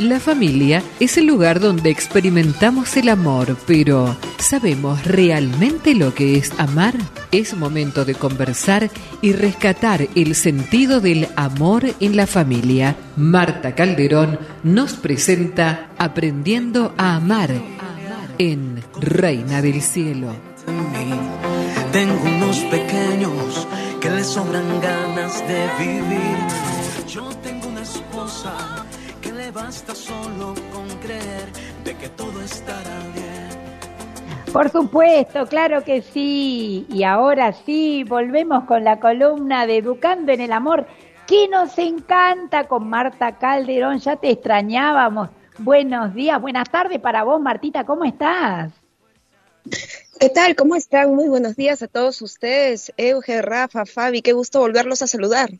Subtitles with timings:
[0.00, 6.58] La familia es el lugar donde experimentamos el amor, pero ¿sabemos realmente lo que es
[6.58, 6.94] amar?
[7.32, 8.88] Es momento de conversar
[9.20, 12.96] y rescatar el sentido del amor en la familia.
[13.16, 17.50] Marta Calderón nos presenta Aprendiendo a Amar
[18.38, 20.34] en Reina del Cielo.
[21.92, 23.68] Tengo unos pequeños
[24.00, 27.59] que les sobran ganas de vivir.
[29.50, 31.48] Basta solo con creer
[31.84, 33.30] de que todo estará bien.
[34.52, 36.86] Por supuesto, claro que sí.
[36.88, 40.86] Y ahora sí, volvemos con la columna de Educando en el Amor,
[41.26, 44.00] que nos encanta con Marta Calderón.
[44.00, 45.30] Ya te extrañábamos.
[45.58, 48.72] Buenos días, buenas tardes para vos, Martita, ¿cómo estás?
[50.18, 50.56] ¿Qué tal?
[50.56, 51.14] ¿Cómo están?
[51.14, 52.92] Muy buenos días a todos ustedes.
[52.96, 55.50] Euge, Rafa, Fabi, qué gusto volverlos a saludar.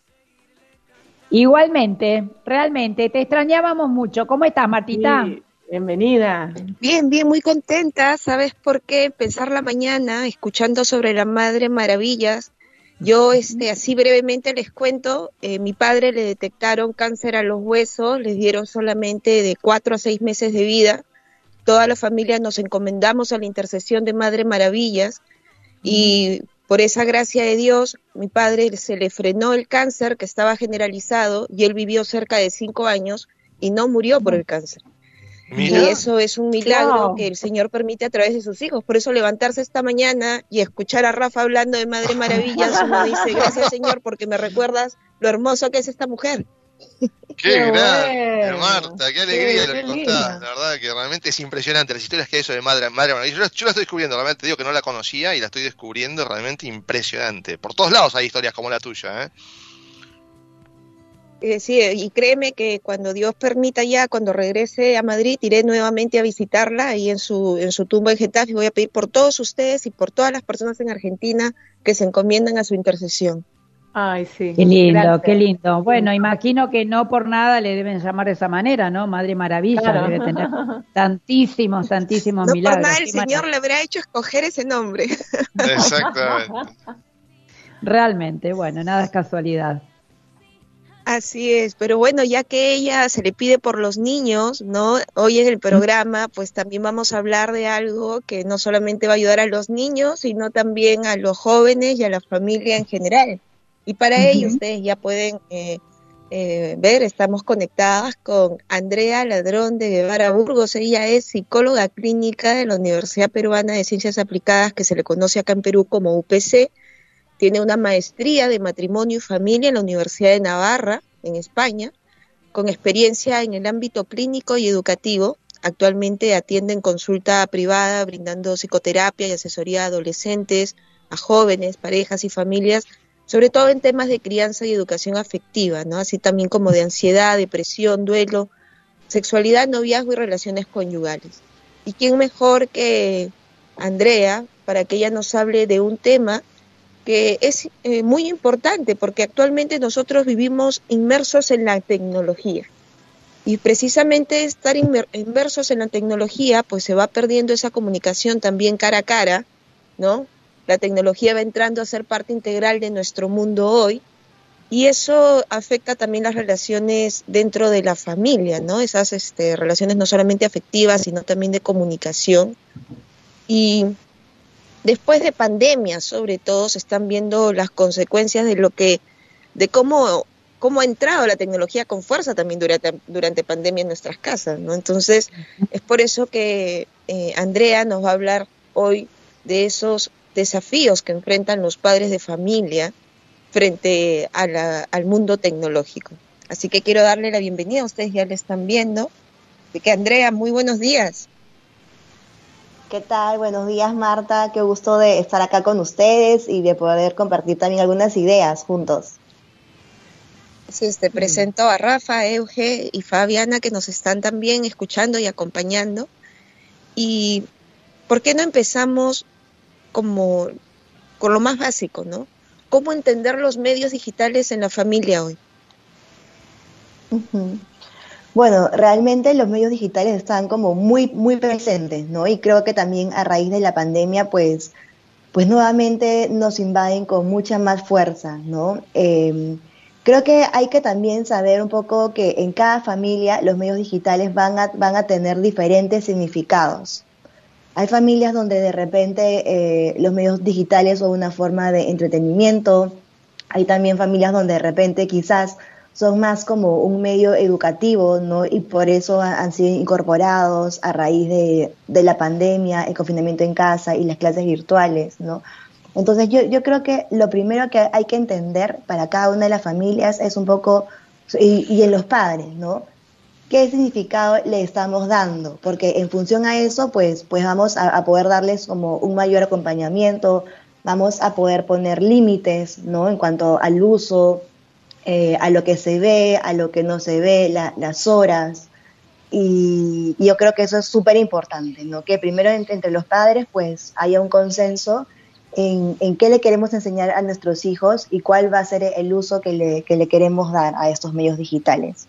[1.30, 4.26] Igualmente, realmente, te extrañábamos mucho.
[4.26, 5.26] ¿Cómo estás, Martita?
[5.70, 6.52] bienvenida.
[6.80, 8.16] Bien, bien, muy contenta.
[8.16, 9.12] ¿Sabes por qué?
[9.16, 12.52] Pensar la mañana, escuchando sobre la Madre Maravillas.
[12.98, 18.20] Yo, este, así brevemente les cuento, eh, mi padre le detectaron cáncer a los huesos,
[18.20, 21.04] les dieron solamente de cuatro a seis meses de vida.
[21.64, 25.22] Toda la familia nos encomendamos a la intercesión de Madre Maravillas
[25.82, 30.56] y por esa gracia de Dios, mi padre se le frenó el cáncer que estaba
[30.56, 33.26] generalizado y él vivió cerca de cinco años
[33.58, 34.84] y no murió por el cáncer.
[35.50, 38.84] Y eso es un milagro que el Señor permite a través de sus hijos.
[38.84, 43.32] Por eso levantarse esta mañana y escuchar a Rafa hablando de Madre Maravillas, uno dice,
[43.34, 46.46] gracias Señor porque me recuerdas lo hermoso que es esta mujer.
[47.36, 50.40] Qué, grande, Marta, qué alegría lo que contás.
[50.40, 53.36] La verdad que realmente es impresionante las historias que hay eso de Madre, Madre Yo,
[53.36, 56.66] yo, la estoy descubriendo, realmente digo que no la conocía y la estoy descubriendo realmente
[56.66, 57.56] impresionante.
[57.56, 59.30] Por todos lados hay historias como la tuya, ¿eh?
[61.40, 61.60] ¿eh?
[61.60, 66.22] sí, y créeme que cuando Dios permita ya, cuando regrese a Madrid, iré nuevamente a
[66.22, 69.40] visitarla ahí en su, en su tumba en Getafe y voy a pedir por todos
[69.40, 73.46] ustedes y por todas las personas en Argentina que se encomiendan a su intercesión.
[73.92, 74.54] Ay, sí.
[74.54, 75.82] Qué lindo, qué lindo.
[75.82, 79.08] Bueno, imagino que no por nada le deben llamar de esa manera, ¿no?
[79.08, 80.48] Madre Maravilla, debe tener
[80.94, 82.82] tantísimos, tantísimos no milagros.
[82.82, 85.06] Por nada el Señor le habrá hecho escoger ese nombre.
[85.58, 86.72] Exactamente.
[87.82, 89.82] Realmente, bueno, nada es casualidad.
[91.06, 94.98] Así es, pero bueno, ya que ella se le pide por los niños, ¿no?
[95.14, 99.14] Hoy en el programa, pues también vamos a hablar de algo que no solamente va
[99.14, 102.86] a ayudar a los niños, sino también a los jóvenes y a la familia en
[102.86, 103.40] general.
[103.84, 105.78] Y para ello ustedes ya pueden eh,
[106.32, 110.76] eh, ver, estamos conectadas con Andrea Ladrón de Guevara Burgos.
[110.76, 115.40] Ella es psicóloga clínica de la Universidad Peruana de Ciencias Aplicadas, que se le conoce
[115.40, 116.70] acá en Perú como UPC.
[117.36, 121.92] Tiene una maestría de matrimonio y familia en la Universidad de Navarra, en España,
[122.52, 125.36] con experiencia en el ámbito clínico y educativo.
[125.62, 130.76] Actualmente atiende en consulta privada, brindando psicoterapia y asesoría a adolescentes,
[131.08, 132.84] a jóvenes, parejas y familias
[133.30, 135.98] sobre todo en temas de crianza y educación afectiva, ¿no?
[135.98, 138.48] Así también como de ansiedad, depresión, duelo,
[139.06, 141.38] sexualidad, noviazgo y relaciones conyugales.
[141.84, 143.30] ¿Y quién mejor que
[143.76, 146.42] Andrea para que ella nos hable de un tema
[147.04, 152.66] que es eh, muy importante porque actualmente nosotros vivimos inmersos en la tecnología.
[153.44, 158.98] Y precisamente estar inmersos en la tecnología, pues se va perdiendo esa comunicación también cara
[158.98, 159.44] a cara,
[159.98, 160.26] ¿no?
[160.66, 164.02] La tecnología va entrando a ser parte integral de nuestro mundo hoy
[164.70, 168.80] y eso afecta también las relaciones dentro de la familia, ¿no?
[168.80, 172.56] Esas este, relaciones no solamente afectivas, sino también de comunicación.
[173.48, 173.84] Y
[174.84, 179.00] después de pandemia, sobre todo, se están viendo las consecuencias de lo que,
[179.54, 180.24] de cómo,
[180.60, 184.74] cómo ha entrado la tecnología con fuerza también durante, durante pandemia en nuestras casas, ¿no?
[184.74, 185.30] Entonces,
[185.72, 189.08] es por eso que eh, Andrea nos va a hablar hoy
[189.42, 192.92] de esos desafíos que enfrentan los padres de familia
[193.50, 196.12] frente al mundo tecnológico.
[196.48, 199.10] Así que quiero darle la bienvenida, ustedes ya le están viendo.
[199.72, 201.28] De que Andrea, muy buenos días.
[202.90, 203.38] ¿Qué tal?
[203.38, 204.50] Buenos días, Marta.
[204.52, 209.12] Qué gusto de estar acá con ustedes y de poder compartir también algunas ideas juntos.
[210.68, 216.08] Sí, te presento a Rafa, Euge y Fabiana que nos están también escuchando y acompañando.
[216.96, 217.44] ¿Y
[218.08, 219.24] por qué no empezamos
[219.92, 220.48] como
[221.18, 222.26] con lo más básico, ¿no?
[222.68, 225.36] ¿Cómo entender los medios digitales en la familia hoy?
[228.32, 232.26] Bueno, realmente los medios digitales están como muy, muy presentes, ¿no?
[232.28, 234.72] Y creo que también a raíz de la pandemia, pues,
[235.32, 238.84] pues nuevamente nos invaden con mucha más fuerza, ¿no?
[238.94, 239.58] Em,
[240.02, 244.32] Creo que hay que también saber un poco que en cada familia los medios digitales
[244.32, 247.04] van a, van a tener diferentes significados.
[247.80, 252.92] Hay familias donde de repente eh, los medios digitales son una forma de entretenimiento.
[253.48, 255.56] Hay también familias donde de repente quizás
[255.94, 258.44] son más como un medio educativo, ¿no?
[258.44, 263.96] Y por eso han sido incorporados a raíz de, la pandemia, el confinamiento en casa
[263.96, 265.42] y las clases virtuales, ¿no?
[265.94, 269.62] Entonces yo creo que lo primero que hay que entender para cada una de las
[269.62, 270.84] familias es un poco,
[271.32, 272.82] y, en los padres, ¿no?
[273.50, 275.58] ¿Qué significado le estamos dando?
[275.60, 280.44] Porque en función a eso, pues, pues vamos a, poder darles como un mayor acompañamiento,
[280.84, 283.08] vamos a poder poner límites, ¿no?
[283.08, 284.42] En cuanto al uso,
[285.04, 288.68] eh, a lo que se ve, a lo que no se ve, las horas.
[289.32, 292.02] Y, yo creo que eso es súper importante, ¿no?
[292.02, 295.08] Que primero entre, los padres, pues, haya un consenso
[295.56, 299.40] en, qué le queremos enseñar a nuestros hijos y cuál va a ser el uso
[299.40, 302.06] que le, que le queremos dar a estos medios digitales.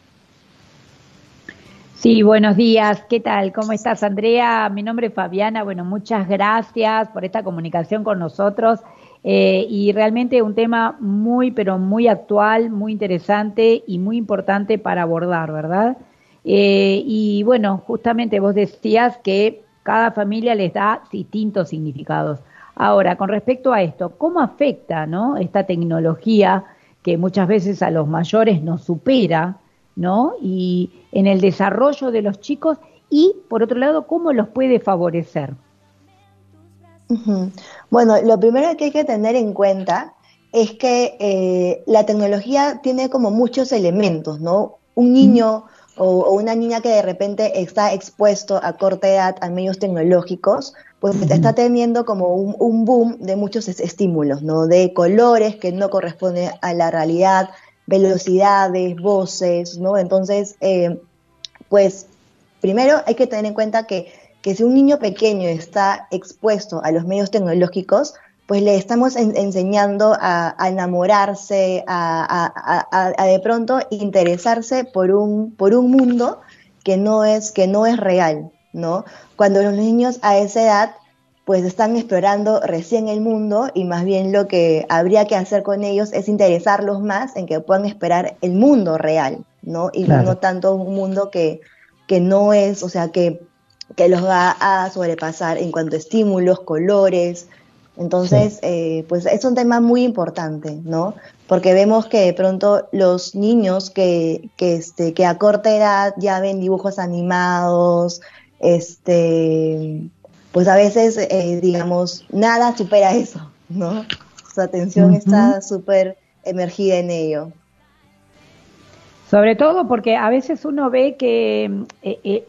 [2.02, 3.06] Sí, buenos días.
[3.08, 3.54] ¿Qué tal?
[3.54, 4.68] ¿Cómo estás, Andrea?
[4.70, 5.62] Mi nombre es Fabiana.
[5.64, 8.80] Bueno, muchas gracias por esta comunicación con nosotros.
[9.24, 15.04] Eh, y realmente un tema muy, pero muy actual, muy interesante y muy importante para
[15.04, 15.96] abordar, ¿verdad?
[16.44, 22.40] Eh, y bueno, justamente vos decías que cada familia les da distintos significados.
[22.74, 25.38] Ahora, con respecto a esto, ¿cómo afecta ¿no?
[25.38, 26.64] esta tecnología
[27.04, 29.58] que muchas veces a los mayores nos supera,
[29.96, 30.34] ¿no?
[30.42, 32.78] Y en el desarrollo de los chicos
[33.10, 35.54] y, por otro lado, ¿cómo los puede favorecer?
[37.90, 40.14] Bueno, lo primero que hay que tener en cuenta
[40.54, 44.78] es que eh, la tecnología tiene como muchos elementos, ¿no?
[44.96, 45.66] Un niño
[45.98, 51.16] o, una niña que de repente está expuesto a corta edad a medios tecnológicos, pues
[51.22, 54.68] está teniendo como un, boom de muchos estímulos, ¿no?
[54.68, 57.50] De colores que no corresponden a la realidad,
[57.88, 59.98] velocidades, voces, ¿no?
[59.98, 61.00] Entonces, eh,
[61.70, 62.08] pues
[62.60, 64.12] primero hay que tener en cuenta que,
[64.42, 68.14] que, si un niño pequeño está expuesto a los medios tecnológicos,
[68.46, 72.52] pues le estamos enseñando a, enamorarse, a,
[72.92, 76.42] a, de pronto interesarse por un, por un mundo
[76.84, 79.06] que no es, que no es real, ¿no?
[79.38, 80.96] Cuando los niños a esa edad
[81.52, 85.84] pues están explorando recién el mundo y más bien lo que habría que hacer con
[85.84, 89.90] ellos es interesarlos más en que puedan esperar el mundo real, ¿no?
[89.92, 91.60] Y no tanto un mundo que,
[92.08, 93.42] que no es, o sea, que,
[93.98, 97.50] que los va a sobrepasar en cuanto a estímulos, colores.
[97.98, 101.16] Entonces, eh, pues es un tema muy importante, ¿no?
[101.48, 106.40] Porque vemos que de pronto los niños que, que, este, que a corta edad ya
[106.40, 108.22] ven dibujos animados,
[108.62, 110.10] este,
[110.52, 114.06] pues a veces, eh, digamos, nada supera eso, ¿no?
[114.54, 117.52] Su atención está súper emergida en ello.
[119.30, 121.66] Sobre todo porque a veces uno ve que,
[122.02, 122.46] eh, eh,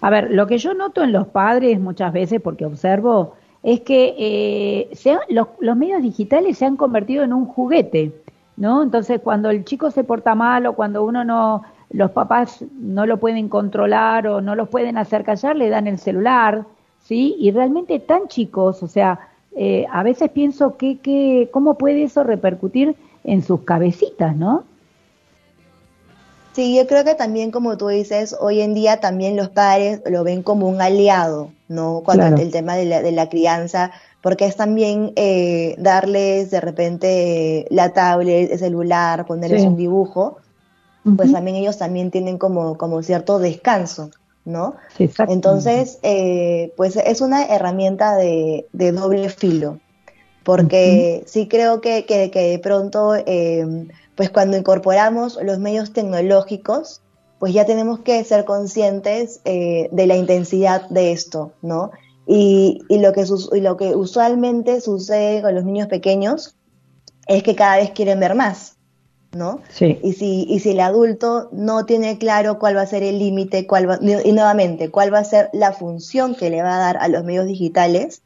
[0.00, 4.90] a ver, lo que yo noto en los padres muchas veces, porque observo, es que
[5.28, 8.12] los, los medios digitales se han convertido en un juguete,
[8.56, 8.82] ¿no?
[8.82, 13.18] Entonces, cuando el chico se porta mal o cuando uno no, los papás no lo
[13.18, 16.64] pueden controlar o no los pueden hacer callar, le dan el celular,
[17.04, 17.36] ¿sí?
[17.38, 19.20] Y realmente tan chicos, o sea,
[19.56, 24.64] eh, a veces pienso que, que, cómo puede eso repercutir en sus cabecitas, ¿no?
[26.52, 30.22] Sí, yo creo que también, como tú dices, hoy en día también los padres lo
[30.22, 32.02] ven como un aliado, ¿no?
[32.04, 33.90] Cuando el tema de la, de la crianza,
[34.22, 40.38] porque es también eh, darles de repente la tablet, el celular, ponerles un dibujo,
[41.16, 44.10] pues también ellos también tienen como, como cierto descanso,
[44.44, 44.76] ¿no?
[44.98, 49.78] Entonces, eh, pues es una herramienta de, doble filo,
[50.42, 57.00] porque sí creo que, que, de pronto, em, pues cuando incorporamos los medios tecnológicos,
[57.38, 61.90] pues ya tenemos que ser conscientes eh, de la intensidad de esto, ¿no?
[62.26, 66.56] Y, y, lo que y lo que usualmente sucede con los niños pequeños
[67.26, 68.76] es que cada vez quieren ver más,
[69.34, 69.60] ¿no?
[69.68, 69.98] Sí.
[70.02, 73.66] Y si, y si el adulto no tiene claro cuál va a ser el límite,
[73.66, 77.08] cuál y nuevamente, cuál va a ser la función que le va a dar a
[77.08, 78.22] los medios digitales,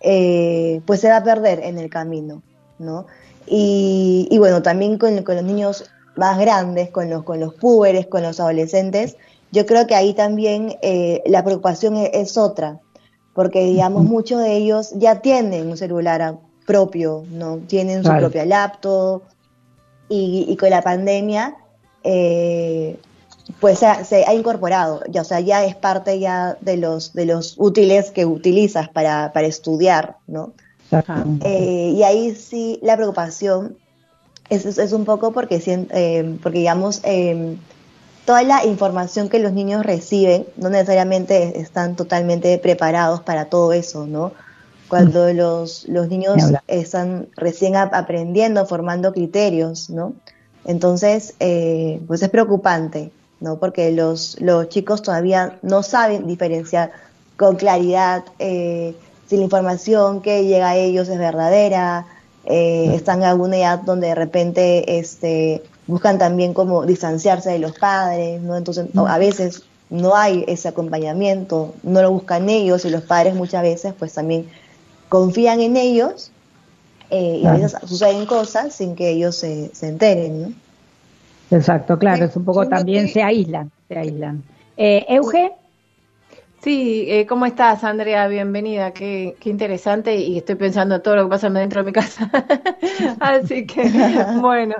[0.00, 2.42] eh, pues se va a perder en el camino,
[2.78, 3.06] ¿no?
[3.50, 8.40] Y, bueno, también con, los niños más grandes, con los, con los púberes, con los
[8.40, 9.16] adolescentes,
[9.50, 12.80] yo creo que ahí también eh, la preocupación es, es, otra,
[13.32, 16.36] porque digamos, muchos de ellos ya tienen un celular
[16.66, 17.56] propio, ¿no?
[17.66, 19.22] Tienen su propia laptop,
[20.08, 21.56] y, con la pandemia,
[22.04, 22.98] eh,
[23.60, 27.54] pues se, ha incorporado, ya, o sea, ya es parte ya de los, de los
[27.58, 30.52] útiles que utilizas para, para estudiar, ¿no?
[31.44, 33.76] Eh, y ahí sí la preocupación
[34.48, 37.56] es, es, un poco porque, eh, porque digamos, eh,
[38.24, 44.06] toda la información que los niños reciben no necesariamente están totalmente preparados para todo eso,
[44.06, 44.32] ¿no?
[44.88, 50.14] Cuando los, los niños están recién aprendiendo, formando criterios, ¿no?
[50.64, 53.58] Entonces, eh, pues es preocupante, ¿no?
[53.58, 56.92] Porque los, los chicos todavía no saben diferenciar
[57.36, 58.94] con claridad eh,
[59.28, 62.06] si la información que llega a ellos es verdadera,
[62.46, 67.78] eh, están en alguna edad donde de repente este, buscan también como distanciarse de los
[67.78, 68.56] padres, ¿no?
[68.56, 73.62] Entonces a veces no hay ese acompañamiento, no lo buscan ellos y los padres muchas
[73.62, 74.48] veces pues también
[75.08, 76.30] confían en ellos
[77.10, 80.52] eh, y a veces suceden cosas sin que ellos se, se enteren, ¿no?
[81.50, 84.42] Exacto, claro, es un poco también se aíslan, se aíslan.
[84.76, 85.52] Eh, Euge.
[86.60, 88.26] Sí, eh, ¿cómo estás, Andrea?
[88.26, 91.92] Bienvenida, qué, qué interesante y estoy pensando en todo lo que pasa dentro de mi
[91.92, 92.30] casa.
[93.20, 93.88] Así que,
[94.40, 94.74] bueno,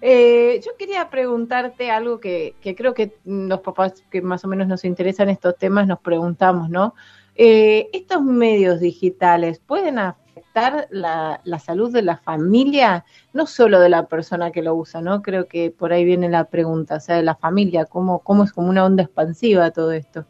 [0.00, 4.68] eh, yo quería preguntarte algo que, que, creo que los papás que más o menos
[4.68, 6.94] nos interesan estos temas nos preguntamos, ¿no?
[7.36, 13.88] Eh, ¿Estos medios digitales pueden afectar la, la salud de la familia, no solo de
[13.88, 15.22] la persona que lo usa, ¿no?
[15.22, 18.52] Creo que por ahí viene la pregunta, o sea, de la familia, ¿cómo, cómo es
[18.52, 20.26] como una onda expansiva todo esto?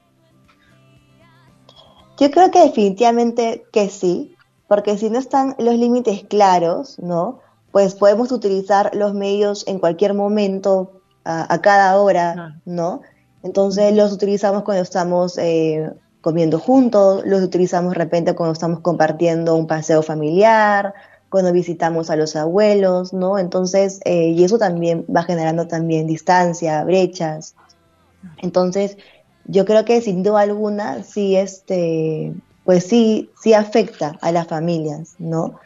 [2.18, 4.37] Yo creo que definitivamente que sí,
[4.68, 7.40] porque si no están los límites claros, ¿no?
[7.73, 13.00] Pues podemos utilizar los medios en cualquier momento, a, cada hora, ¿no?
[13.42, 15.90] Entonces los utilizamos cuando estamos eh,
[16.25, 20.95] comiendo juntos, los utilizamos de repente cuando estamos compartiendo un paseo familiar,
[21.28, 23.38] cuando visitamos a los abuelos, ¿no?
[23.38, 27.54] Entonces, eh, y eso también va generando también distancia, brechas.
[28.38, 28.97] Entonces,
[29.45, 32.33] yo creo que sin duda alguna sí este
[32.64, 35.61] pues sí sí afecta a las familias no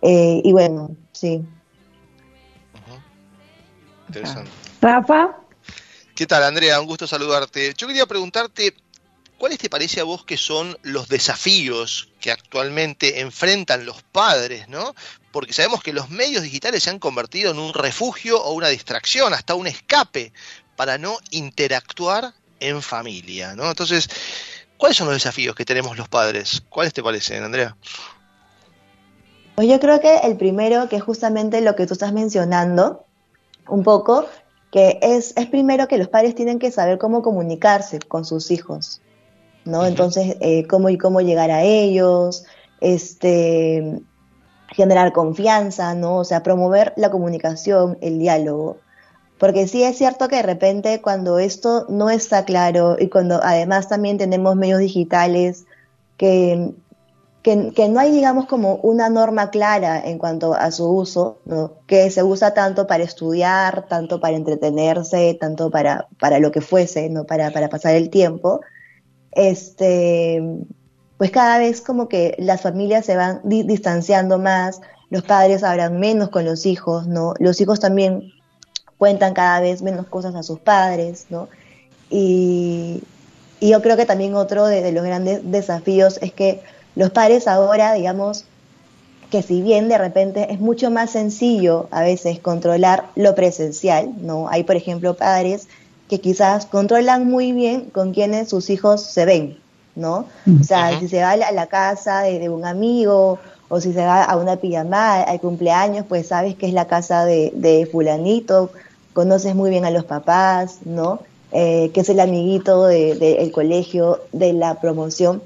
[0.00, 1.44] eh, y bueno sí.
[4.06, 4.50] Interesante.
[4.80, 5.36] Rafa.
[6.14, 7.74] Qué tal Andrea un gusto saludarte.
[7.76, 8.74] Yo quería preguntarte
[9.38, 14.94] ¿Cuáles te parece a vos que son los desafíos que actualmente enfrentan los padres, ¿no?
[15.30, 19.32] Porque sabemos que los medios digitales se han convertido en un refugio o una distracción,
[19.32, 20.32] hasta un escape
[20.74, 23.68] para no interactuar en familia, ¿no?
[23.68, 24.08] Entonces,
[24.76, 26.62] ¿cuáles son los desafíos que tenemos los padres?
[26.68, 27.76] ¿Cuáles te parecen, Andrea?
[29.54, 33.04] Pues yo creo que el primero, que es justamente lo que tú estás mencionando,
[33.68, 34.28] un poco,
[34.72, 39.00] que es, es primero que los padres tienen que saber cómo comunicarse con sus hijos,
[39.68, 39.86] ¿no?
[39.86, 42.44] Entonces, eh, cómo y cómo llegar a ellos,
[42.80, 44.00] este,
[44.68, 46.18] generar confianza, ¿no?
[46.18, 48.78] O sea, promover la comunicación, el diálogo.
[49.38, 53.88] Porque sí es cierto que de repente cuando esto no está claro y cuando además
[53.88, 55.64] también tenemos medios digitales
[56.16, 56.74] que,
[57.42, 61.72] que, no hay, digamos, como una norma clara en cuanto a su uso, ¿no?
[61.86, 67.08] que se usa tanto para estudiar, tanto para entretenerse, tanto para, para lo que fuese,
[67.08, 67.24] ¿no?
[67.24, 68.60] para, para pasar el tiempo,
[69.32, 70.42] este,
[71.16, 74.80] pues cada vez como que las familias se van distanciando más,
[75.10, 77.34] los padres hablan menos con los hijos, ¿no?
[77.38, 78.32] Los hijos también
[78.98, 81.48] cuentan cada vez menos cosas a sus padres, ¿no?
[82.10, 83.02] Y,
[83.60, 86.62] yo creo que también otro de, los grandes desafíos es que
[86.94, 88.44] los padres ahora, digamos,
[89.32, 94.48] que si bien de repente es mucho más sencillo a veces controlar lo presencial, ¿no?
[94.48, 95.66] Hay, por ejemplo, padres
[96.08, 99.58] que quizás controlan muy bien con quienes sus hijos se ven,
[99.94, 100.26] ¿no?
[100.60, 103.38] O sea, si se va a la, casa de, un amigo
[103.68, 107.24] o si se va a una pijamada al cumpleaños, pues sabes que es la casa
[107.24, 108.70] de, de fulanito,
[109.12, 111.20] conoces muy bien a los papás, ¿no?
[111.50, 115.42] Eh, que es el amiguito del colegio, de la promoción.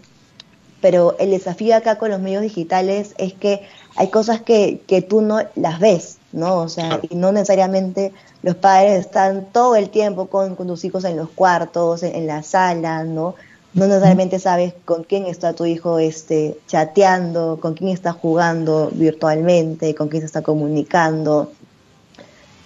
[0.81, 3.62] Pero el desafío acá con los medios digitales es que
[3.95, 6.58] hay cosas que, que tú no las ves, ¿no?
[6.58, 8.12] O sea, y no necesariamente
[8.42, 12.42] los padres están todo el tiempo con, con tus hijos en los cuartos, en, la
[12.42, 13.34] sala, ¿no?
[13.74, 19.94] No necesariamente sabes con quién está tu hijo este, chateando, con quién está jugando virtualmente,
[19.94, 21.52] con quién se está comunicando.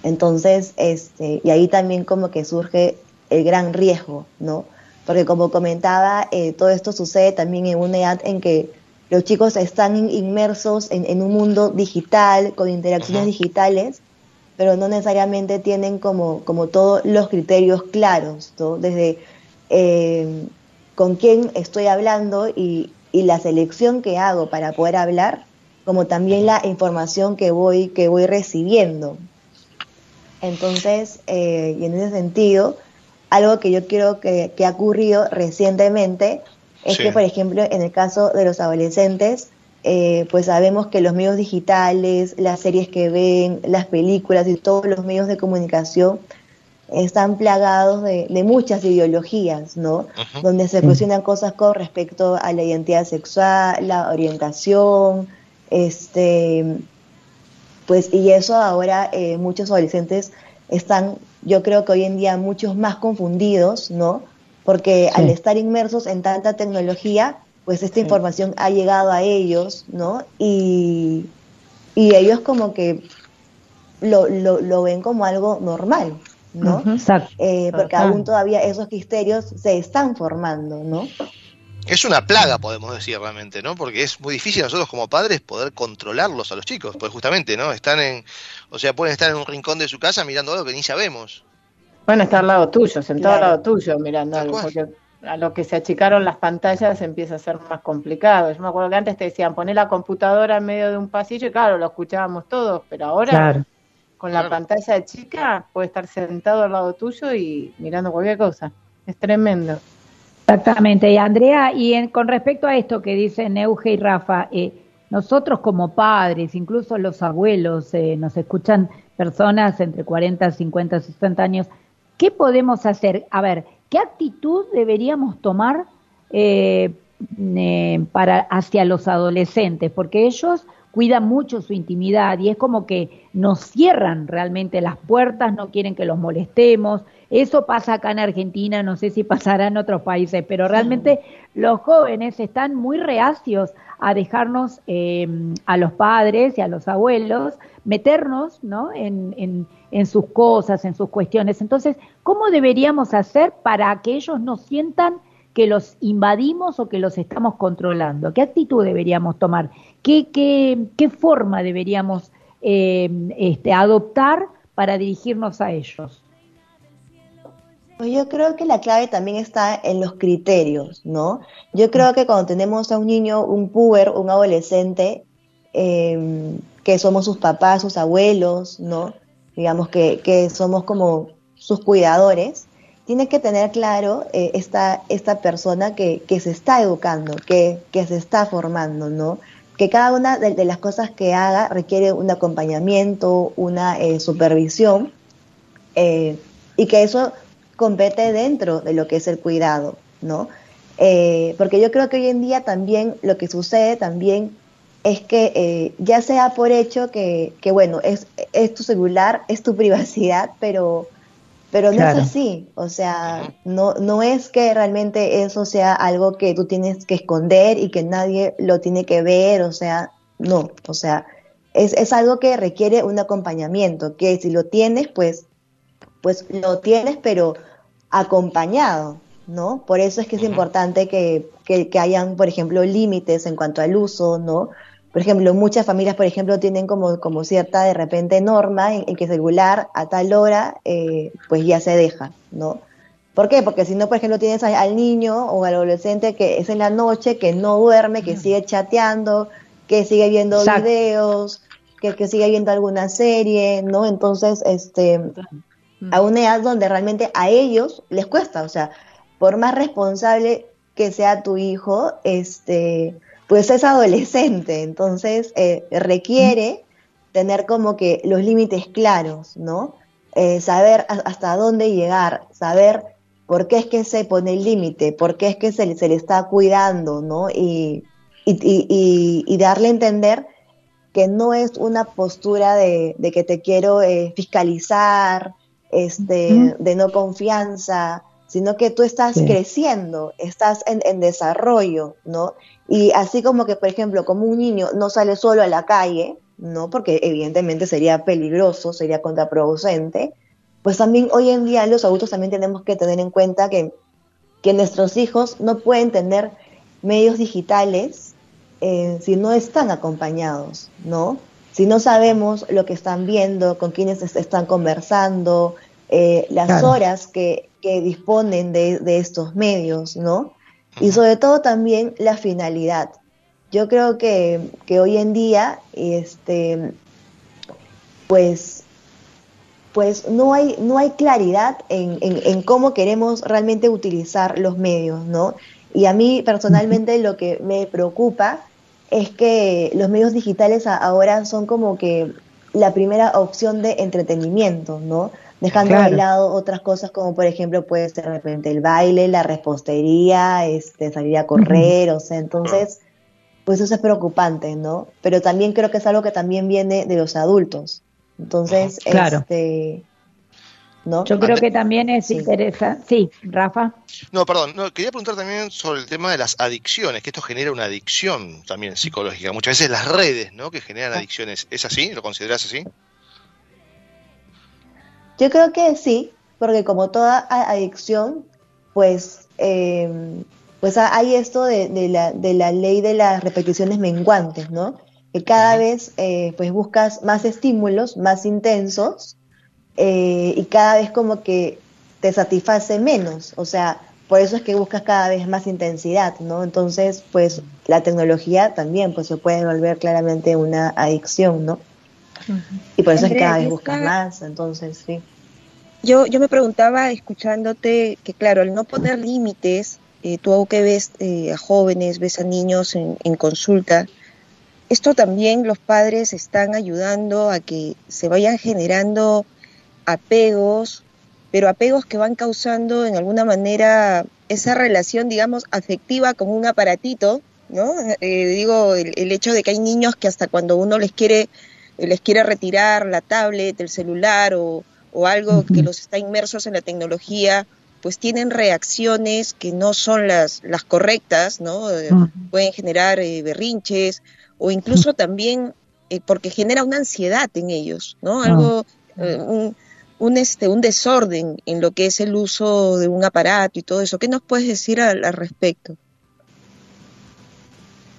[0.03, 2.97] Entonces, este, y ahí también como que surge
[3.31, 4.65] el gran riesgo, ¿no?
[5.05, 8.71] Porque como comentaba, eh, todo esto sucede también en una edad en que
[9.11, 14.01] los chicos están inmersos en, un mundo digital, con interacciones digitales,
[14.57, 18.79] pero no necesariamente tienen como, como todos los criterios claros, ¿no?
[18.79, 19.19] Desde
[19.71, 20.47] eh,
[20.95, 25.45] con quién estoy hablando y, y la selección que hago para poder hablar,
[25.85, 29.17] como también la información que voy, que voy recibiendo.
[30.43, 32.77] Entonces, eh, y en ese sentido,
[33.31, 36.43] algo que yo quiero que, ha ocurrido recientemente
[36.87, 39.49] es que, por ejemplo, en el caso de los adolescentes,
[39.83, 44.87] eh, pues sabemos que los medios digitales, las series que ven, las películas y todos
[44.87, 46.19] los medios de comunicación
[46.93, 50.07] están plagados de, muchas ideologías, ¿no?
[50.43, 55.27] Donde se cuestionan cosas con respecto a la identidad sexual, la orientación,
[55.71, 56.79] este,
[57.87, 60.33] pues, y eso ahora eh, muchos adolescentes
[60.69, 64.23] están, yo creo que hoy en día muchos más confundidos, ¿no?
[64.67, 70.25] Porque al estar inmersos en tanta tecnología, pues esta información ha llegado a ellos, ¿no?
[70.39, 71.27] Y,
[71.95, 73.03] y ellos como que
[74.01, 76.19] lo, lo, lo ven como algo normal,
[76.53, 76.83] ¿no?
[77.39, 81.09] Eh, porque aún todavía esos criterios se están formando, ¿no?
[81.87, 83.77] Es una plaga, podemos decir realmente, ¿no?
[83.77, 87.73] Porque es muy difícil nosotros como padres poder controlarlos a los chicos, pues justamente, ¿no?
[87.73, 88.25] Están en,
[88.71, 91.45] o sea, pueden estar en un rincón de su casa mirando algo que ni sabemos.
[92.07, 94.87] Bueno, estar al lado tuyo, sentado al lado tuyo mirando algo, porque
[95.23, 98.53] a lo que se achicaron las pantallas empieza a ser más complicado.
[98.53, 101.49] Yo me acuerdo que antes te decían poner la computadora en medio de un pasillo
[101.49, 103.65] y claro, lo escuchábamos todos, pero ahora
[104.19, 108.71] con la pantalla chica puede estar sentado al lado tuyo y mirando cualquier cosa.
[109.05, 109.79] Es tremendo.
[110.43, 111.11] Exactamente.
[111.11, 114.73] Y Andrea, y con respecto a esto que dicen Euge y Rafa, eh,
[115.11, 121.67] nosotros como padres, incluso los abuelos, eh, nos escuchan personas entre 40, 50, 60 años,
[122.17, 123.27] ¿qué podemos hacer?
[123.31, 125.87] A ver, ¿qué actitud deberíamos tomar
[127.39, 129.91] eh, para hacia los adolescentes?
[129.91, 135.55] Porque ellos cuidan mucho su intimidad y es como que nos cierran realmente las puertas,
[135.55, 137.03] no quieren que los molestemos.
[137.29, 141.21] Eso pasa acá en Argentina, no sé si pasará en otros países, pero realmente
[141.55, 145.29] los jóvenes están muy reacios a dejarnos eh,
[145.67, 148.91] a los padres y a los abuelos meternos ¿no?
[148.95, 151.61] en, en, en sus cosas, en sus cuestiones.
[151.61, 155.17] Entonces, ¿cómo deberíamos hacer para que ellos no sientan
[155.57, 158.35] que los invadimos o que los estamos controlando?
[158.35, 159.71] ¿Qué actitud deberíamos tomar?
[160.03, 163.09] ¿Qué, qué, qué forma deberíamos eh,
[163.39, 166.23] este, adoptar para dirigirnos a ellos?
[167.97, 171.41] Pues yo creo que la clave también está en los criterios, ¿no?
[171.73, 175.25] Yo creo que cuando tenemos a un niño, un puber, un adolescente,
[175.73, 179.15] em, que somos sus papás, sus abuelos, ¿no?
[179.57, 182.67] Digamos que, que somos como sus cuidadores,
[183.07, 188.05] tiene que tener claro eh, esta, esta persona que, que, se está educando, que, que,
[188.05, 189.39] se está formando, ¿no?
[189.79, 195.13] Que cada una de, las cosas que haga requiere un acompañamiento, una eh, supervisión,
[195.95, 196.37] eh,
[196.77, 197.33] y que eso
[197.77, 200.49] compete dentro de lo que es el cuidado, ¿no?
[201.59, 204.57] porque yo creo que hoy en día también lo que sucede también
[205.05, 209.77] es que ya sea por hecho que, que bueno, es, es tu celular, es tu
[209.77, 211.07] privacidad, pero
[211.77, 216.55] pero no es así, o sea, no, no es que realmente eso sea algo que
[216.55, 220.95] tú tienes que esconder y que nadie lo tiene que ver, o sea, no, o
[220.95, 221.27] sea,
[221.75, 225.45] es, es algo que requiere un acompañamiento, que si lo tienes, pues,
[226.23, 227.57] pues lo tienes, pero
[228.09, 229.85] acompañado, ¿no?
[229.87, 233.83] Por eso es que es importante que, que, que hayan, por ejemplo, límites en cuanto
[233.83, 234.71] al uso, ¿no?
[235.17, 239.27] Por ejemplo, muchas familias, por ejemplo, tienen como, como cierta de repente norma en, que
[239.27, 242.83] celular a tal hora, eh, pues ya se deja, ¿no?
[243.33, 243.63] ¿Por qué?
[243.63, 246.91] Porque si no, por ejemplo, tienes al niño o al adolescente que es en la
[246.91, 249.49] noche, que no duerme, que sigue chateando,
[249.89, 251.63] que sigue viendo videos,
[252.03, 254.05] que, que, sigue viendo alguna serie, ¿no?
[254.05, 255.19] Entonces, este,
[256.11, 258.91] a una edad donde realmente a ellos les cuesta, o sea,
[259.39, 266.85] por más responsable que sea tu hijo, este, pues es adolescente, entonces eh, requiere
[267.33, 269.95] tener como que los límites claros, ¿no?
[270.35, 273.05] Eh, saber hasta dónde llegar, saber
[273.47, 276.15] por qué es que se pone el límite, por qué es que se, se, le
[276.15, 277.49] está cuidando, ¿no?
[277.49, 278.05] Y,
[278.45, 280.47] y, darle a entender
[281.13, 285.55] que no es una postura de, que te quiero eh, fiscalizar,
[285.91, 292.55] este, de no confianza, sino que tú estás creciendo, estás en, en, desarrollo, ¿no?
[292.89, 296.37] Y así como que, por ejemplo, como un niño no sale solo a la calle,
[296.59, 296.89] ¿no?
[296.89, 300.33] Porque evidentemente sería peligroso, sería contraproducente,
[300.83, 303.93] pues también hoy en día los adultos también tenemos que tener en cuenta que,
[304.63, 306.53] que nuestros hijos no pueden tener
[307.03, 308.35] medios digitales
[308.81, 311.39] eh, si no están acompañados, ¿no?
[311.73, 315.75] Si no sabemos lo que están viendo, con quiénes están conversando,
[316.09, 320.55] eh, las horas que, que disponen de, de, estos medios, ¿no?
[321.01, 323.11] Y sobre todo también la finalidad.
[323.71, 326.95] Yo creo que, hoy en día, este,
[328.27, 328.83] pues,
[329.93, 335.55] pues no hay, no hay claridad en, en, cómo queremos realmente utilizar los medios, ¿no?
[335.95, 338.67] Y a mí personalmente lo que me preocupa
[339.13, 342.33] es que los medios digitales ahora son como que
[342.73, 345.31] la primera opción de entretenimiento, ¿no?
[345.61, 349.43] Dejando de lado otras cosas como por ejemplo puede ser de repente el baile, la
[349.43, 353.01] repostería, este, salir a correr, o sea, entonces,
[353.65, 355.09] pues eso es preocupante, ¿no?
[355.23, 358.03] Pero también creo que es algo que también viene de los adultos.
[358.39, 360.05] Entonces, este,
[361.25, 363.05] yo creo que también es interesante.
[363.09, 363.95] Sí, Rafa.
[364.33, 367.71] No, perdón, no, quería preguntar también sobre el tema de las adicciones, que esto genera
[367.71, 369.53] una adicción también psicológica.
[369.53, 370.71] Muchas veces las redes, ¿no?
[370.71, 371.19] Que generan ah.
[371.19, 371.69] adicciones.
[371.71, 372.13] ¿Es así?
[372.13, 372.85] ¿Lo consideras así?
[375.39, 378.45] Yo creo que sí, porque como toda adicción,
[378.95, 380.45] pues, em,
[380.81, 384.97] pues hay esto de, la, de la ley de las repeticiones menguantes, ¿no?
[385.33, 389.37] Que cada vez eh, pues buscas más estímulos, más intensos,
[389.97, 391.79] eh, y cada vez como que
[392.21, 396.65] te satisface menos, o sea, por eso es que buscas cada vez más intensidad, ¿no?
[396.65, 401.79] Entonces, pues la tecnología también pues se puede volver claramente una adicción, ¿no?
[402.97, 405.21] Y por eso es que cada vez buscas más, entonces, sí.
[406.03, 411.13] Yo, yo me preguntaba, escuchándote, que claro, al no poner límites, eh, tú que ves
[411.19, 414.07] eh, a jóvenes, ves a niños en, en consulta,
[414.89, 419.45] esto también los padres están ayudando a que se vayan generando
[420.05, 421.03] apegos,
[421.51, 427.41] pero apegos que van causando en alguna manera esa relación, digamos, afectiva con un aparatito,
[427.69, 427.95] ¿no?
[428.21, 431.49] Eh, digo, el, hecho de que hay niños que hasta cuando uno les quiere,
[431.99, 434.85] les quiere retirar la tablet, el celular o,
[435.25, 437.67] algo que los está inmersos en la tecnología,
[438.03, 441.91] pues tienen reacciones que no son las, las correctas, ¿no?
[441.91, 442.11] Eh,
[442.51, 444.23] pueden generar eh, berrinches
[444.59, 445.73] o incluso también
[446.27, 448.43] porque genera una ansiedad en ellos, ¿no?
[448.43, 448.85] Algo,
[449.17, 449.75] un,
[450.19, 454.01] un, este, un desorden en lo que es el uso de un aparato y todo
[454.01, 454.19] eso.
[454.19, 455.97] ¿Qué nos puedes decir al, respecto?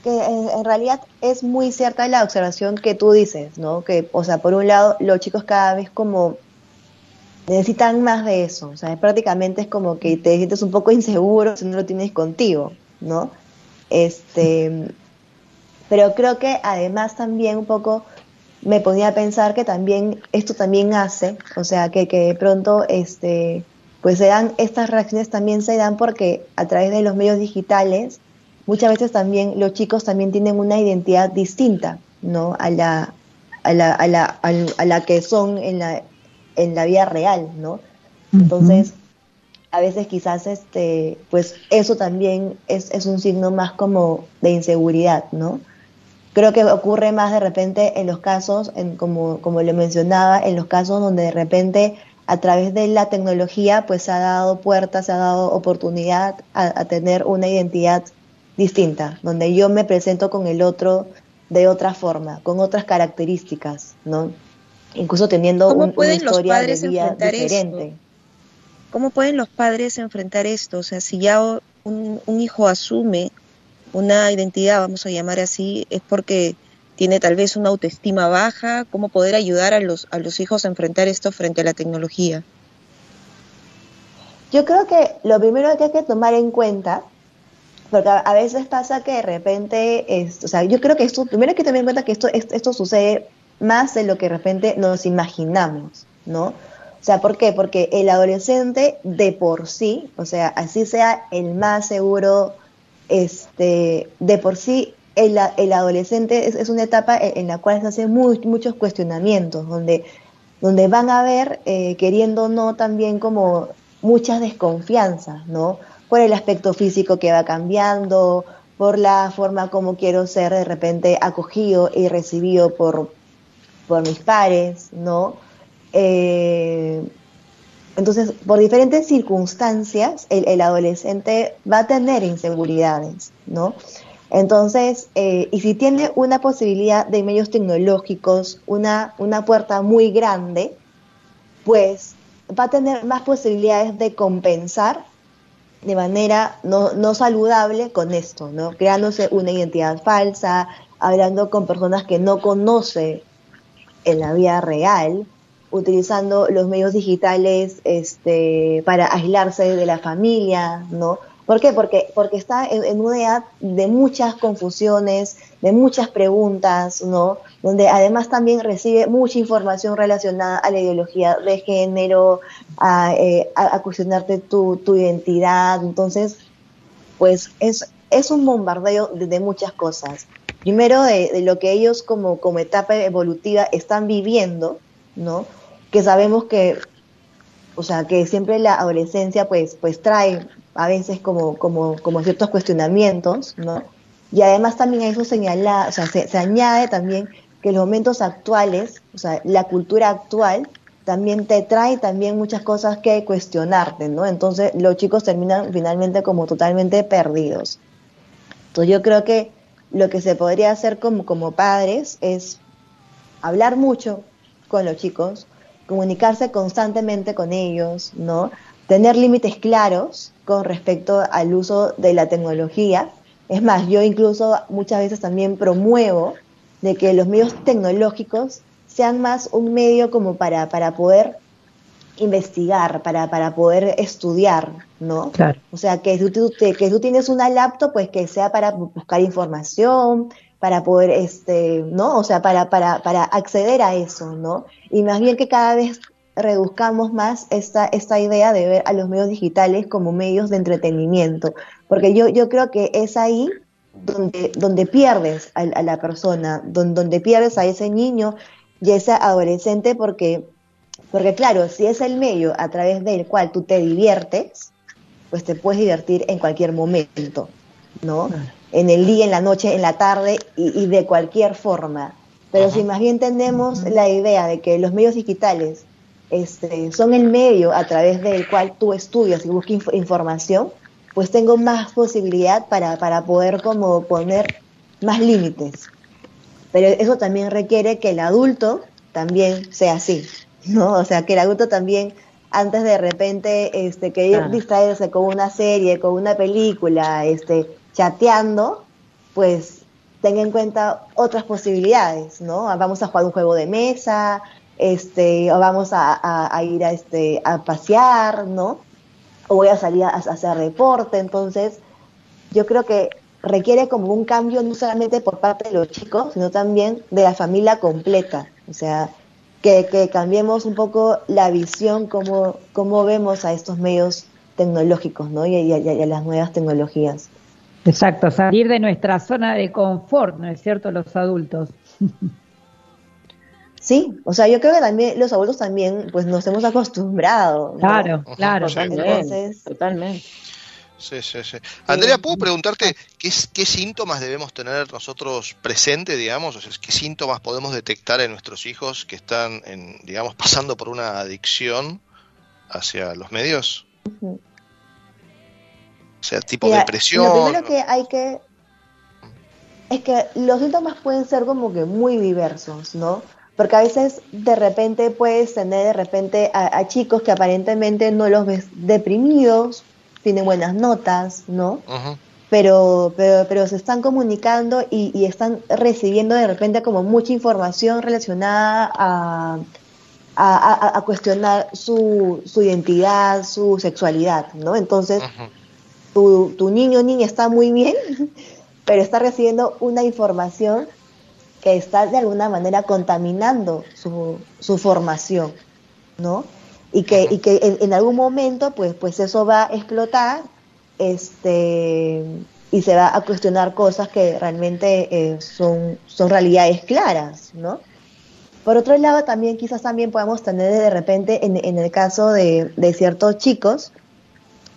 [0.03, 3.83] Que en, realidad es muy cierta la observación que tú dices, ¿no?
[3.83, 6.37] Que, o sea, por un lado, los chicos cada vez como
[7.47, 11.55] necesitan más de eso, o sea, prácticamente es como que te sientes un poco inseguro
[11.55, 13.31] si no lo tienes contigo, ¿no?
[13.89, 14.89] Este,
[15.89, 18.03] pero creo que además también un poco
[18.61, 22.85] me ponía a pensar que también esto también hace, o sea, que, que de pronto
[22.89, 23.63] este,
[24.01, 28.19] pues se dan, estas reacciones también se dan porque a través de los medios digitales
[28.67, 32.55] muchas veces también los chicos también tienen una identidad distinta, ¿no?
[32.59, 33.13] A la,
[33.63, 34.39] a la, a la,
[34.77, 36.03] a la que son en la,
[36.55, 37.79] en la vida real, ¿no?
[38.31, 38.93] Entonces,
[39.71, 45.25] a veces quizás este, pues eso también es, es un signo más como de inseguridad,
[45.31, 45.59] ¿no?
[46.33, 50.55] Creo que ocurre más de repente en los casos, en, como, como le mencionaba, en
[50.55, 51.95] los casos donde de repente
[52.27, 56.85] a través de la tecnología pues se ha dado puerta, se ha dado oportunidad a,
[56.85, 58.03] tener una identidad
[58.57, 61.07] distinta, donde yo me presento con el otro
[61.49, 64.31] de otra forma, con otras características, ¿no?
[64.95, 67.93] Incluso teniendo una historia de vida diferente.
[68.91, 70.79] ¿Cómo pueden los padres enfrentar esto?
[70.79, 71.41] O sea, si ya
[71.83, 73.31] un, un hijo asume
[73.93, 76.55] una identidad, vamos a llamar así, es porque
[76.95, 80.67] tiene tal vez una autoestima baja, cómo poder ayudar a los, a los hijos a
[80.67, 82.43] enfrentar esto frente a la tecnología.
[84.51, 87.03] Yo creo que lo primero que hay que tomar en cuenta,
[87.89, 91.55] porque a, veces pasa que de repente, o sea, yo creo que esto, primero hay
[91.55, 93.27] que tener en cuenta que esto, esto sucede
[93.59, 96.47] más de lo que de repente nos imaginamos, ¿no?
[96.47, 97.53] O sea, ¿por qué?
[97.53, 102.53] Porque el adolescente de por sí, o sea, así sea el más seguro
[103.07, 105.37] este, de por sí el,
[105.73, 110.05] adolescente es, una etapa en, la cual se hacen muchos cuestionamientos, donde,
[110.61, 113.69] donde van a ver, eh, queriendo o no, también como
[114.03, 115.79] muchas desconfianzas, ¿no?
[116.09, 118.45] Por el aspecto físico que va cambiando,
[118.77, 123.11] por la forma como quiero ser de repente acogido y recibido por,
[123.87, 125.35] por mis pares, ¿no?
[125.93, 127.01] Eh,
[127.95, 133.73] entonces, por diferentes circunstancias, el, adolescente va a tener inseguridades, ¿no?
[134.29, 140.77] Entonces, eh, y si tiene una posibilidad de medios tecnológicos, una, una puerta muy grande,
[141.63, 142.13] pues
[142.57, 145.03] va a tener más posibilidades de compensar
[145.81, 148.71] de manera no, no saludable con esto, ¿no?
[148.71, 150.67] Creándose una identidad falsa,
[150.99, 153.23] hablando con personas que no conoce
[154.03, 155.25] en la vida real,
[155.69, 161.19] utilizando los medios digitales este, para aislarse de la familia, ¿no?
[161.45, 161.71] ¿Por qué?
[161.71, 167.37] Porque, porque está en, una edad de muchas confusiones, de muchas preguntas, ¿no?
[167.63, 172.41] Donde además también recibe mucha información relacionada a la ideología de género,
[172.77, 173.49] a, eh,
[173.83, 175.83] cuestionarte tu, tu, identidad.
[175.83, 176.37] Entonces,
[177.17, 180.27] pues es, es un bombardeo de, muchas cosas.
[180.59, 184.79] primero de, lo que ellos como, como etapa evolutiva están viviendo,
[185.15, 185.45] ¿no?
[185.91, 186.77] Que sabemos que,
[187.75, 192.49] o sea, que siempre la adolescencia pues, pues trae a veces como, como, como ciertos
[192.49, 193.83] cuestionamientos, ¿no?
[194.31, 197.29] Y además también a eso señala, o sea, se, se añade también
[197.61, 200.67] que los momentos actuales, o sea, la cultura actual,
[201.07, 204.25] también te trae también muchas cosas que cuestionarte, ¿no?
[204.25, 207.79] Entonces los chicos terminan finalmente como totalmente perdidos.
[208.67, 209.51] Entonces yo creo que
[209.91, 212.59] lo que se podría hacer como, como padres es
[213.41, 214.21] hablar mucho
[214.67, 215.47] con los chicos,
[215.87, 218.51] comunicarse constantemente con ellos, ¿no?
[218.87, 223.09] Tener límites claros con respecto al uso de la tecnología.
[223.47, 226.33] Es más, yo incluso muchas veces también promuevo
[226.81, 231.37] de que los medios tecnológicos sean más un medio como para, para poder
[232.17, 235.31] investigar, para, para poder estudiar, ¿no?
[235.31, 235.59] Claro.
[235.71, 240.29] O sea, que tú, que tú tienes una laptop, pues que sea para buscar información,
[240.59, 242.17] para poder, este, ¿no?
[242.17, 244.65] O sea, para, para, para acceder a eso, ¿no?
[244.89, 245.99] Y más bien que cada vez
[246.35, 251.53] reduzcamos más esta, esta idea de ver a los medios digitales como medios de entretenimiento,
[251.87, 253.49] porque yo, yo creo que es ahí
[254.03, 258.35] donde, donde pierdes a, a la persona, donde, donde pierdes a ese niño
[258.81, 260.45] y esa adolescente porque,
[261.11, 264.71] porque claro, si es el medio a través del cual tú te diviertes,
[265.29, 267.49] pues te puedes divertir en cualquier momento,
[268.01, 268.29] ¿no?
[268.71, 272.13] En el día, en la noche, en la tarde y, de cualquier forma.
[272.51, 275.83] Pero si más bien tenemos la idea de que los medios digitales
[276.29, 280.69] este, son el medio a través del cual tú estudias y buscas información,
[281.17, 284.61] pues tengo más posibilidad para, para poder como poner
[285.01, 285.89] más límites,
[286.71, 288.81] pero eso también requiere que el adulto
[289.13, 290.27] también sea así,
[290.67, 290.93] ¿no?
[290.93, 292.13] O sea, que el adulto también,
[292.51, 298.85] antes de repente este, querer distraerse con una serie, con una película, este, chateando,
[299.33, 299.87] pues
[300.21, 302.65] tenga en cuenta otras posibilidades, ¿no?
[302.77, 304.43] Vamos a jugar un juego de mesa,
[304.77, 308.85] este, o vamos a, ir a, este, a pasear, ¿no?
[309.47, 311.79] O voy a salir a hacer deporte, entonces
[312.51, 313.09] yo creo que
[313.43, 317.33] requiere como un cambio no solamente por parte de los chicos, sino también de la
[317.33, 318.47] familia completa.
[318.69, 319.09] O sea,
[319.61, 325.45] que, cambiemos un poco la visión, cómo, cómo vemos a estos medios tecnológicos ¿no?
[325.45, 327.29] y, a, las nuevas tecnologías.
[327.85, 330.91] Exacto, salir de nuestra zona de confort, ¿no es cierto?
[330.91, 331.69] Los adultos.
[333.87, 337.77] Sí, o sea, yo creo que también los adultos también, pues nos hemos acostumbrado.
[337.79, 339.55] Claro, claro, totalmente.
[339.63, 340.25] totalmente.
[340.97, 341.57] Sí, sí, sí.
[341.85, 346.57] Andrea, ¿puedo preguntarte qué, qué síntomas debemos tener nosotros presentes, digamos?
[346.57, 350.89] O sea, ¿qué síntomas podemos detectar en nuestros hijos que están, en, digamos, pasando por
[350.89, 352.01] una adicción
[352.67, 353.87] hacia los medios?
[354.21, 354.37] O
[356.19, 357.23] sea, tipo depresión.
[357.23, 358.41] Lo primero que hay que...
[359.89, 363.23] Es que los síntomas pueden ser como que muy diversos, ¿no?
[363.57, 368.29] Porque a veces de repente puedes tener de repente a, a chicos que aparentemente no
[368.29, 369.83] los ves deprimidos,
[370.27, 371.79] tiene buenas notas, ¿no?
[372.49, 378.91] Pero, pero, pero se están comunicando y, están recibiendo de repente como mucha información relacionada
[378.93, 379.59] a,
[380.35, 384.75] a, cuestionar su, su, identidad, su sexualidad, ¿no?
[384.75, 385.23] Entonces,
[386.13, 387.95] tu, tu niño o niña está muy bien,
[388.85, 390.89] pero está recibiendo una información
[391.67, 395.51] que está de alguna manera contaminando su, su formación,
[396.17, 396.45] ¿no?
[396.93, 400.43] y que, y que en, algún momento pues, pues eso va a explotar
[400.97, 402.23] este,
[402.71, 407.81] y se va a cuestionar cosas que realmente eh, son, son realidades claras, ¿no?
[408.63, 412.71] Por otro lado, también quizás también podemos tener de repente, en, en el caso de,
[412.77, 413.91] de, ciertos chicos,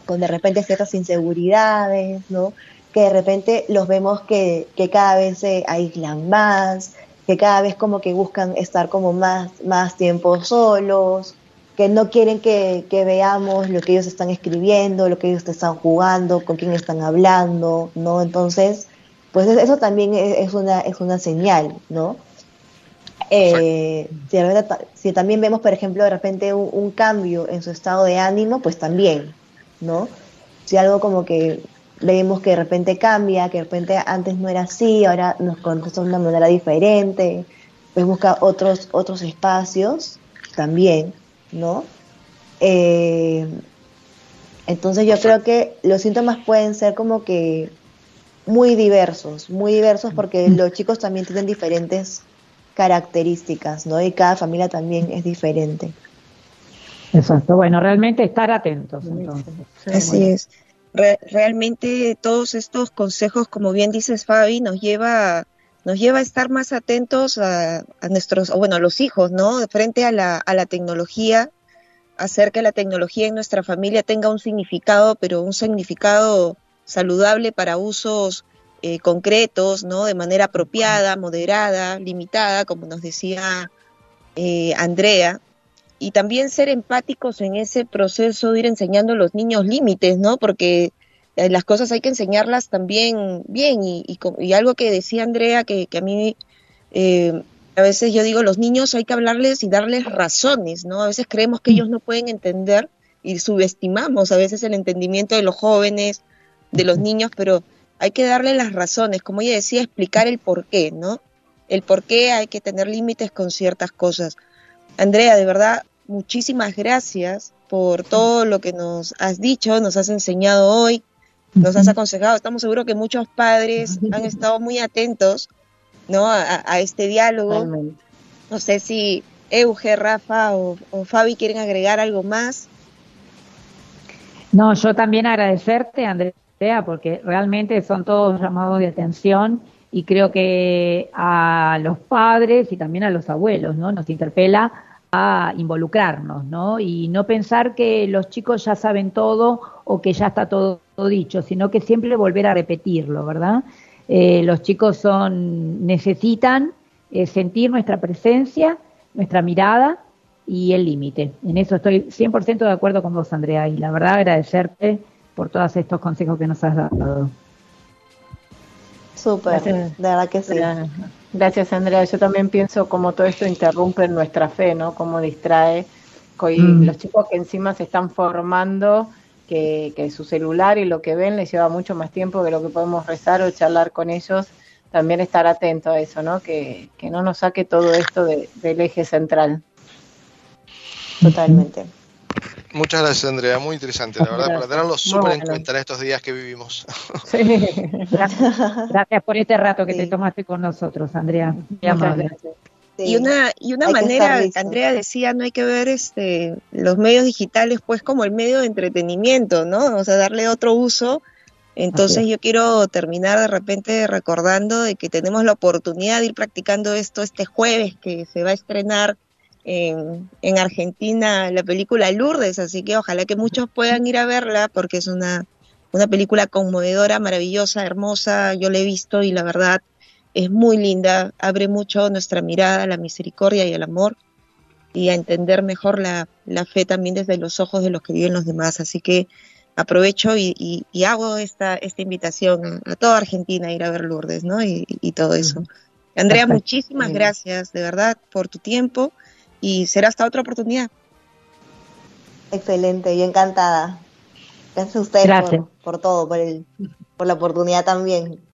[0.07, 2.53] con de repente ciertas inseguridades, ¿no?
[2.93, 6.95] Que de repente los vemos que, que cada vez se aíslan más,
[7.27, 11.35] que cada vez como que buscan estar como más, más tiempo solos,
[11.81, 16.45] que no quieren que, veamos lo que ellos están escribiendo, lo que ellos están jugando,
[16.45, 18.21] con quién están hablando, ¿no?
[18.21, 18.87] Entonces,
[19.33, 22.17] pues eso también es una, es una señal, ¿no?
[23.31, 24.11] Eh,
[24.95, 28.79] si, también vemos, por ejemplo, de repente un, cambio en su estado de ánimo, pues
[28.79, 29.33] también,
[29.81, 30.07] ¿no?
[30.67, 31.63] Si algo como que
[32.01, 36.03] vemos que de repente cambia, que de repente antes no era así, ahora nos contesta
[36.03, 37.45] de una manera diferente,
[37.95, 40.19] pues busca otros, otros espacios
[40.57, 41.13] también,
[41.53, 41.85] ¿no?
[42.61, 43.47] Eh,
[44.67, 47.71] entonces yo creo que los síntomas pueden ser como que
[48.47, 50.57] muy diversos, muy diversos porque mm.
[50.57, 52.23] los chicos también tienen diferentes
[52.75, 54.01] características, ¿no?
[54.01, 55.93] Y cada familia también es diferente.
[57.13, 59.55] Exacto, bueno, realmente estar atentos entonces.
[59.87, 60.49] Así es.
[60.93, 65.47] Realmente todos estos consejos, como bien dices Fabi, nos lleva
[65.85, 69.67] nos lleva a estar más atentos a, nuestros, bueno, a los hijos, ¿no?
[69.69, 71.51] Frente a la, a la tecnología,
[72.19, 77.79] hacer que la tecnología en nuestra familia tenga un significado, pero un significado saludable para
[77.79, 78.45] usos
[78.83, 80.05] eh, concretos, ¿no?
[80.05, 83.71] De manera apropiada, moderada, limitada, como nos decía
[84.37, 85.41] eh, Andrea.
[86.01, 90.37] Y también ser empáticos en ese proceso de ir enseñando a los niños límites, ¿no?
[90.37, 90.93] Porque
[91.37, 93.85] eh, las cosas hay que enseñarlas también bien.
[93.85, 94.05] Y,
[94.39, 96.37] y, algo que decía Andrea, que, que a mí
[97.77, 101.03] a veces yo digo, los niños hay que hablarles y darles razones, ¿no?
[101.03, 102.89] A veces creemos que ellos no pueden entender
[103.23, 106.23] y subestimamos a veces el entendimiento de los jóvenes,
[106.73, 107.63] de los niños, pero
[107.99, 111.21] hay que darle las razones, como ella decía, explicar el por qué, ¿no?
[111.69, 114.37] El por qué hay que tener límites con ciertas cosas.
[114.97, 120.69] Andrea, de verdad, muchísimas gracias por todo lo que nos has dicho, nos has enseñado
[120.69, 121.03] hoy,
[121.55, 122.37] nos has aconsejado.
[122.37, 125.49] Estamos seguros que muchos padres han estado muy atentos
[126.09, 126.27] ¿no?
[126.27, 127.65] a, este diálogo.
[128.51, 132.69] No sé si Euge, Rafa o, Fabi quieren agregar algo más.
[134.53, 139.61] No, yo también agradecerte, Andrea, porque realmente son todos llamados de atención
[139.93, 143.93] y creo que a los padres y también a los abuelos, ¿no?
[143.93, 144.73] Nos interpela
[145.13, 146.79] a involucrarnos, ¿no?
[146.79, 151.43] Y no pensar que los chicos ya saben todo o que ya está todo dicho,
[151.43, 153.65] sino que siempre volver a repetirlo, ¿verdad?
[154.09, 156.73] Eh, los chicos son, necesitan
[157.11, 158.79] eh, sentir nuestra presencia,
[159.15, 159.99] nuestra mirada
[160.47, 161.33] y el límite.
[161.45, 164.99] En eso estoy 100% de acuerdo con vos, Andrea, y la verdad agradecerte
[165.35, 167.31] por todos estos consejos que nos has dado.
[169.17, 170.55] Súper, de verdad que sí.
[170.55, 170.89] Gracias,
[171.33, 172.05] Andrea.
[172.05, 174.95] Yo también pienso como todo esto interrumpe nuestra fe, ¿no?
[174.95, 175.87] Cómo distrae.
[176.43, 176.85] Mm.
[176.85, 179.11] Los chicos que encima se están formando
[179.47, 182.69] que, su celular y lo que ven les lleva mucho más tiempo que lo que
[182.69, 184.47] podemos rezar o charlar con ellos,
[184.91, 186.41] también estar atento a eso, ¿no?
[186.41, 189.63] Que, no nos saque todo esto del eje central.
[191.21, 191.85] Totalmente.
[192.73, 193.59] Muchas gracias, Andrea.
[193.59, 196.87] Muy interesante, la verdad, para tenerlo súper en cuenta en estos días que vivimos.
[197.25, 197.39] Sí.
[198.11, 201.55] Gracias, por este rato que te tomaste con nosotros, Andrea.
[201.81, 202.33] Gracias.
[202.99, 207.81] Y una, y una manera, Andrea decía, no hay que ver este, los medios digitales
[207.85, 209.97] pues como el medio de entretenimiento, ¿no?
[209.97, 211.23] O sea, darle otro uso.
[211.77, 216.95] Entonces yo quiero terminar de repente recordando de que tenemos la oportunidad de ir practicando
[216.95, 219.17] esto este jueves que se va a estrenar
[219.65, 224.69] en, en Argentina la película Lourdes, así que ojalá que muchos puedan ir a verla
[224.69, 225.47] porque es una,
[225.93, 229.81] una película conmovedora, maravillosa, hermosa, yo la he visto y la verdad
[230.35, 234.17] es muy linda, abre mucho nuestra mirada a la misericordia y al amor
[234.93, 236.27] y a entender mejor la,
[236.73, 238.81] fe también desde los ojos de los que viven los demás.
[238.81, 239.29] Así que
[239.77, 244.63] aprovecho y, hago esta, esta invitación a toda Argentina a ir a ver Lourdes, ¿no?
[244.63, 245.65] Y, todo eso.
[246.17, 249.13] Andrea, muchísimas gracias, de verdad, por tu tiempo
[249.61, 250.91] y será hasta otra oportunidad.
[252.53, 253.99] Excelente, y encantada.
[254.75, 256.65] Gracias a ustedes por, por, todo, por, el,
[257.17, 258.41] por la oportunidad también.